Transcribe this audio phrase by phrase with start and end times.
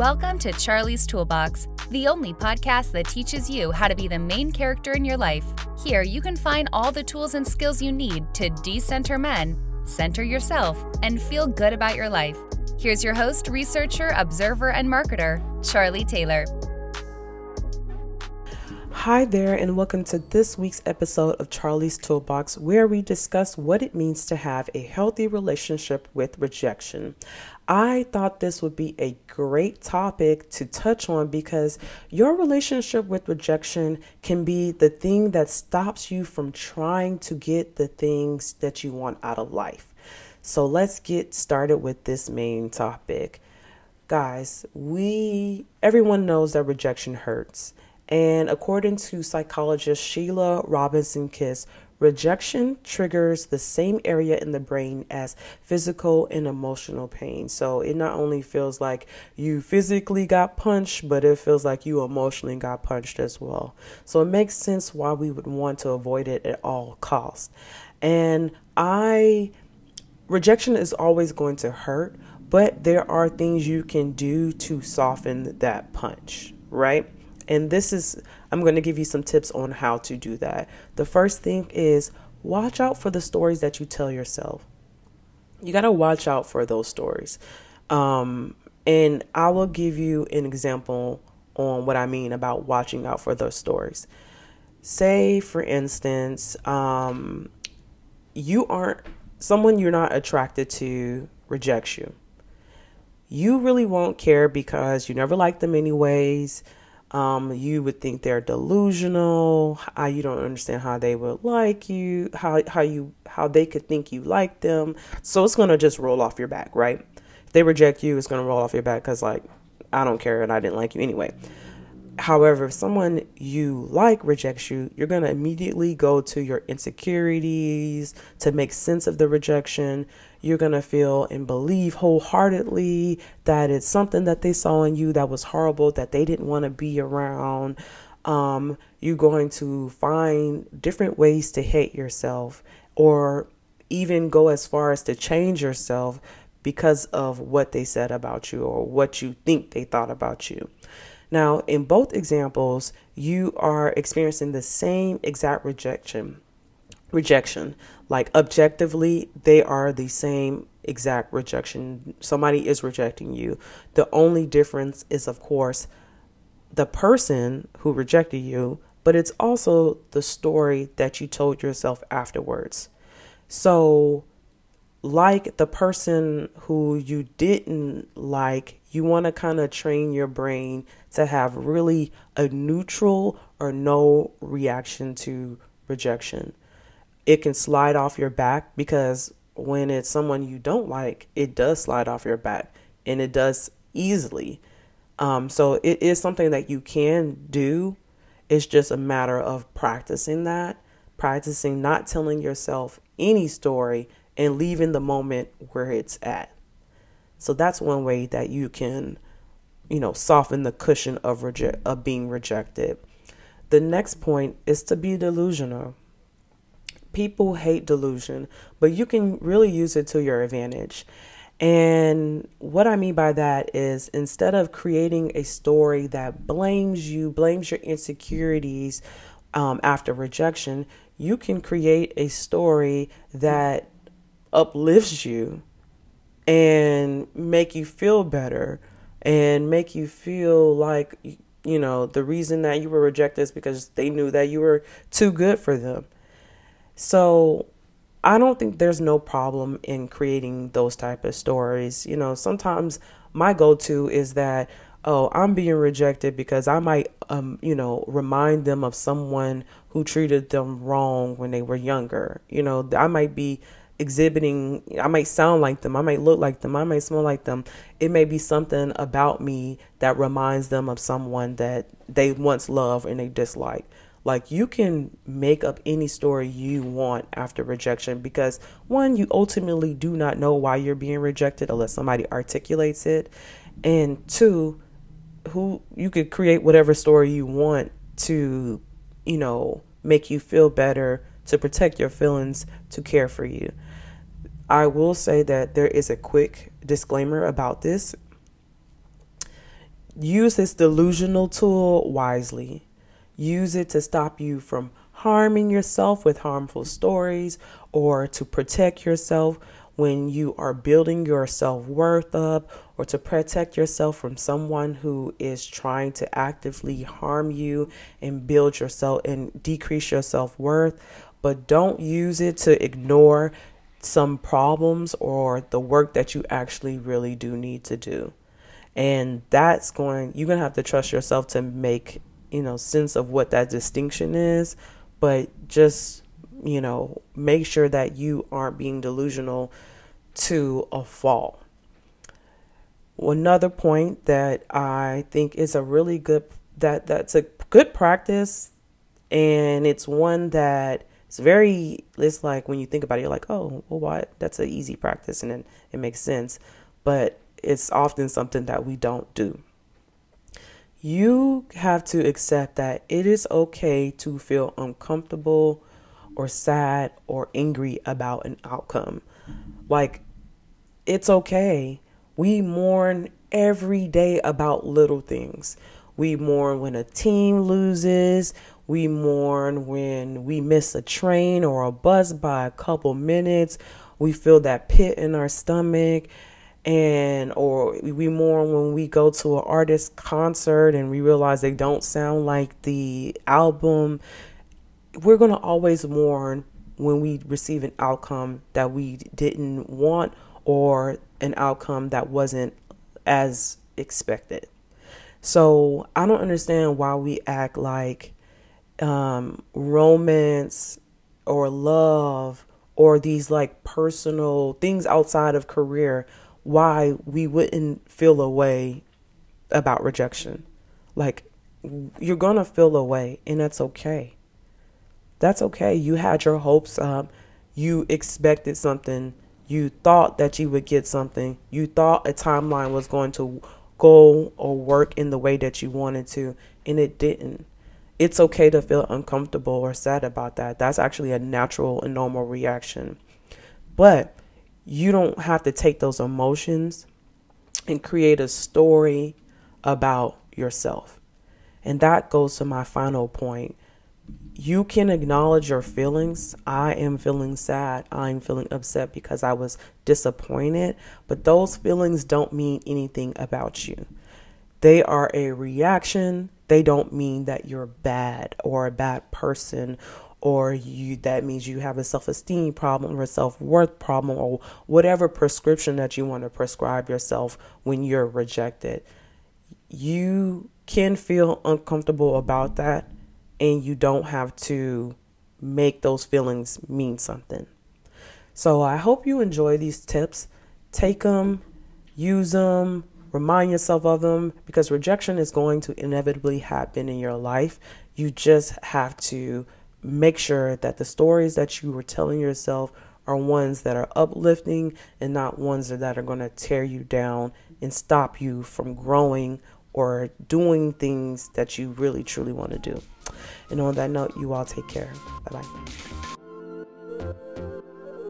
[0.00, 4.50] Welcome to Charlie's Toolbox, the only podcast that teaches you how to be the main
[4.50, 5.44] character in your life.
[5.84, 10.22] Here, you can find all the tools and skills you need to decenter men, center
[10.22, 12.38] yourself, and feel good about your life.
[12.78, 15.38] Here's your host, researcher, observer, and marketer,
[15.70, 16.46] Charlie Taylor.
[18.92, 23.82] Hi there, and welcome to this week's episode of Charlie's Toolbox, where we discuss what
[23.82, 27.14] it means to have a healthy relationship with rejection.
[27.66, 31.78] I thought this would be a great topic to touch on because
[32.10, 37.76] your relationship with rejection can be the thing that stops you from trying to get
[37.76, 39.94] the things that you want out of life.
[40.42, 43.40] So let's get started with this main topic.
[44.08, 47.72] Guys, we everyone knows that rejection hurts.
[48.10, 51.66] And according to psychologist Sheila Robinson Kiss,
[52.00, 57.46] Rejection triggers the same area in the brain as physical and emotional pain.
[57.46, 62.02] So it not only feels like you physically got punched, but it feels like you
[62.02, 63.74] emotionally got punched as well.
[64.06, 67.50] So it makes sense why we would want to avoid it at all costs.
[68.00, 69.50] And I,
[70.26, 72.16] rejection is always going to hurt,
[72.48, 77.06] but there are things you can do to soften that punch, right?
[77.50, 80.68] And this is, I'm going to give you some tips on how to do that.
[80.94, 82.12] The first thing is
[82.44, 84.64] watch out for the stories that you tell yourself.
[85.60, 87.40] You got to watch out for those stories.
[87.90, 88.54] Um,
[88.86, 91.20] and I will give you an example
[91.56, 94.06] on what I mean about watching out for those stories.
[94.80, 97.50] Say, for instance, um,
[98.32, 99.00] you aren't
[99.40, 102.14] someone you're not attracted to rejects you.
[103.28, 106.62] You really won't care because you never liked them anyways.
[107.12, 109.80] Um, you would think they're delusional.
[109.96, 113.88] How you don't understand how they would like you, how how you how they could
[113.88, 114.94] think you like them.
[115.22, 117.04] So it's gonna just roll off your back, right?
[117.46, 119.42] If they reject you, it's gonna roll off your back because like
[119.92, 121.34] I don't care and I didn't like you anyway.
[122.20, 128.14] However, if someone you like rejects you, you're going to immediately go to your insecurities
[128.40, 130.04] to make sense of the rejection.
[130.42, 135.14] You're going to feel and believe wholeheartedly that it's something that they saw in you
[135.14, 137.78] that was horrible, that they didn't want to be around.
[138.26, 142.62] Um, you're going to find different ways to hate yourself
[142.96, 143.48] or
[143.88, 146.20] even go as far as to change yourself
[146.62, 150.68] because of what they said about you or what you think they thought about you.
[151.30, 156.40] Now, in both examples, you are experiencing the same exact rejection.
[157.12, 157.76] Rejection.
[158.08, 162.14] Like objectively, they are the same exact rejection.
[162.20, 163.58] Somebody is rejecting you.
[163.94, 165.86] The only difference is, of course,
[166.72, 172.88] the person who rejected you, but it's also the story that you told yourself afterwards.
[173.48, 174.24] So,
[175.02, 180.84] like the person who you didn't like, you want to kind of train your brain
[181.12, 185.58] to have really a neutral or no reaction to
[185.88, 186.52] rejection.
[187.26, 191.82] It can slide off your back because when it's someone you don't like, it does
[191.82, 192.74] slide off your back
[193.06, 194.60] and it does easily.
[195.18, 197.96] Um, so it is something that you can do.
[198.48, 200.82] It's just a matter of practicing that,
[201.16, 204.08] practicing not telling yourself any story
[204.40, 206.50] and leaving the moment where it's at.
[207.38, 209.18] So that's one way that you can
[209.90, 212.96] you know, soften the cushion of reject of being rejected.
[213.68, 215.94] The next point is to be delusional.
[217.12, 218.46] People hate delusion,
[218.78, 221.04] but you can really use it to your advantage.
[221.58, 227.30] And what I mean by that is instead of creating a story that blames you,
[227.30, 229.02] blames your insecurities
[229.52, 230.86] um, after rejection,
[231.18, 233.90] you can create a story that
[234.52, 235.62] uplifts you
[236.46, 238.80] and make you feel better
[239.22, 241.14] and make you feel like
[241.64, 244.82] you know the reason that you were rejected is because they knew that you were
[245.10, 246.04] too good for them.
[246.94, 247.66] So
[248.22, 252.06] i don't think there's no problem in creating those type of stories.
[252.06, 252.98] You know sometimes
[253.32, 254.68] my go-to is that
[255.04, 260.04] oh i'm being rejected because i might um you know remind them of someone who
[260.04, 262.40] treated them wrong when they were younger.
[262.48, 263.60] You know i might be
[264.00, 267.44] exhibiting i might sound like them i might look like them i might smell like
[267.44, 267.64] them.
[267.98, 273.06] It may be something about me that reminds them of someone that they once loved
[273.06, 273.88] and they dislike.
[274.24, 279.94] Like you can make up any story you want after rejection because one you ultimately
[279.94, 283.30] do not know why you're being rejected unless somebody articulates it.
[283.82, 284.80] And two
[285.50, 288.80] who you could create whatever story you want to
[289.24, 293.72] you know make you feel better to protect your feelings to care for you
[294.70, 298.14] I will say that there is a quick disclaimer about this.
[300.18, 302.86] use this delusional tool wisely.
[303.36, 307.58] Use it to stop you from harming yourself with harmful stories
[307.90, 309.58] or to protect yourself
[309.96, 315.34] when you are building your self worth up or to protect yourself from someone who
[315.38, 317.88] is trying to actively harm you
[318.22, 321.02] and build yourself and decrease your self worth.
[321.42, 323.52] But don't use it to ignore
[324.00, 328.32] some problems or the work that you actually really do need to do.
[328.96, 332.20] And that's going, you're going to have to trust yourself to make,
[332.50, 334.76] you know, sense of what that distinction is.
[335.20, 336.22] But just,
[336.64, 339.72] you know, make sure that you aren't being delusional
[340.34, 341.62] to a fault.
[343.18, 346.44] Another point that I think is a really good
[346.78, 348.70] that that's a good practice
[349.30, 353.48] and it's one that it's very it's like when you think about it you're like
[353.48, 356.58] oh well what that's an easy practice and then it makes sense.
[357.04, 359.60] But it's often something that we don't do.
[361.00, 365.84] You have to accept that it is okay to feel uncomfortable
[366.34, 369.22] or sad or angry about an outcome.
[369.88, 370.22] Like
[371.06, 372.00] it's okay.
[372.36, 375.76] We mourn every day about little things.
[376.16, 378.52] We mourn when a team loses
[378.90, 383.78] we mourn when we miss a train or a bus by a couple minutes.
[384.18, 386.26] We feel that pit in our stomach.
[386.84, 391.70] And or we mourn when we go to an artist concert and we realize they
[391.70, 394.18] don't sound like the album.
[395.22, 396.64] We're going to always mourn
[396.96, 400.34] when we receive an outcome that we didn't want
[400.64, 402.74] or an outcome that wasn't
[403.24, 404.66] as expected.
[405.42, 408.34] So i don't understand why we act like
[409.00, 410.98] um, romance
[411.46, 412.66] or love
[412.96, 416.26] or these like personal things outside of career,
[416.62, 419.02] why we wouldn't feel a way
[419.70, 420.66] about rejection.
[421.14, 421.44] Like,
[422.18, 424.36] you're gonna feel a way, and that's okay.
[425.38, 425.94] That's okay.
[425.94, 427.32] You had your hopes up,
[427.74, 429.32] you expected something,
[429.66, 433.62] you thought that you would get something, you thought a timeline was going to
[433.96, 436.54] go or work in the way that you wanted to,
[436.84, 437.64] and it didn't
[438.20, 440.78] it's okay to feel uncomfortable or sad about that.
[440.78, 443.16] That's actually a natural and normal reaction.
[443.96, 444.36] But
[444.84, 447.06] you don't have to take those emotions
[447.88, 449.36] and create a story
[449.82, 451.18] about yourself.
[451.82, 453.74] And that goes to my final point.
[454.54, 456.54] You can acknowledge your feelings.
[456.66, 458.04] I am feeling sad.
[458.12, 460.94] I'm feeling upset because I was disappointed.
[461.26, 464.04] But those feelings don't mean anything about you.
[464.82, 469.98] They are a reaction they don't mean that you're bad or a bad person
[470.40, 475.96] or you that means you have a self-esteem problem or self-worth problem or whatever prescription
[475.96, 479.02] that you want to prescribe yourself when you're rejected.
[479.88, 483.10] You can feel uncomfortable about that
[483.58, 485.16] and you don't have to
[485.60, 487.66] make those feelings mean something.
[488.54, 490.46] So i hope you enjoy these tips.
[490.92, 491.62] Take them
[492.20, 497.36] use them Remind yourself of them because rejection is going to inevitably happen in your
[497.36, 497.78] life.
[498.14, 499.66] You just have to
[500.02, 502.92] make sure that the stories that you were telling yourself
[503.26, 507.52] are ones that are uplifting and not ones that are going to tear you down
[507.80, 509.60] and stop you from growing
[509.92, 513.00] or doing things that you really truly want to do.
[513.70, 515.12] And on that note, you all take care.
[515.50, 515.66] Bye bye.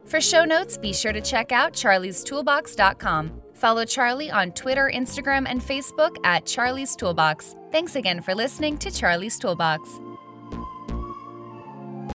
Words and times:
For 0.05 0.19
show 0.19 0.43
notes, 0.43 0.77
be 0.77 0.93
sure 0.93 1.13
to 1.13 1.21
check 1.21 1.51
out 1.51 1.73
charliestoolbox.com. 1.73 3.40
Follow 3.61 3.85
Charlie 3.85 4.31
on 4.31 4.53
Twitter, 4.53 4.91
Instagram, 4.91 5.45
and 5.47 5.61
Facebook 5.61 6.15
at 6.23 6.47
Charlie's 6.47 6.95
Toolbox. 6.95 7.55
Thanks 7.71 7.95
again 7.95 8.19
for 8.19 8.33
listening 8.33 8.75
to 8.79 8.89
Charlie's 8.89 9.37
Toolbox. 9.37 9.99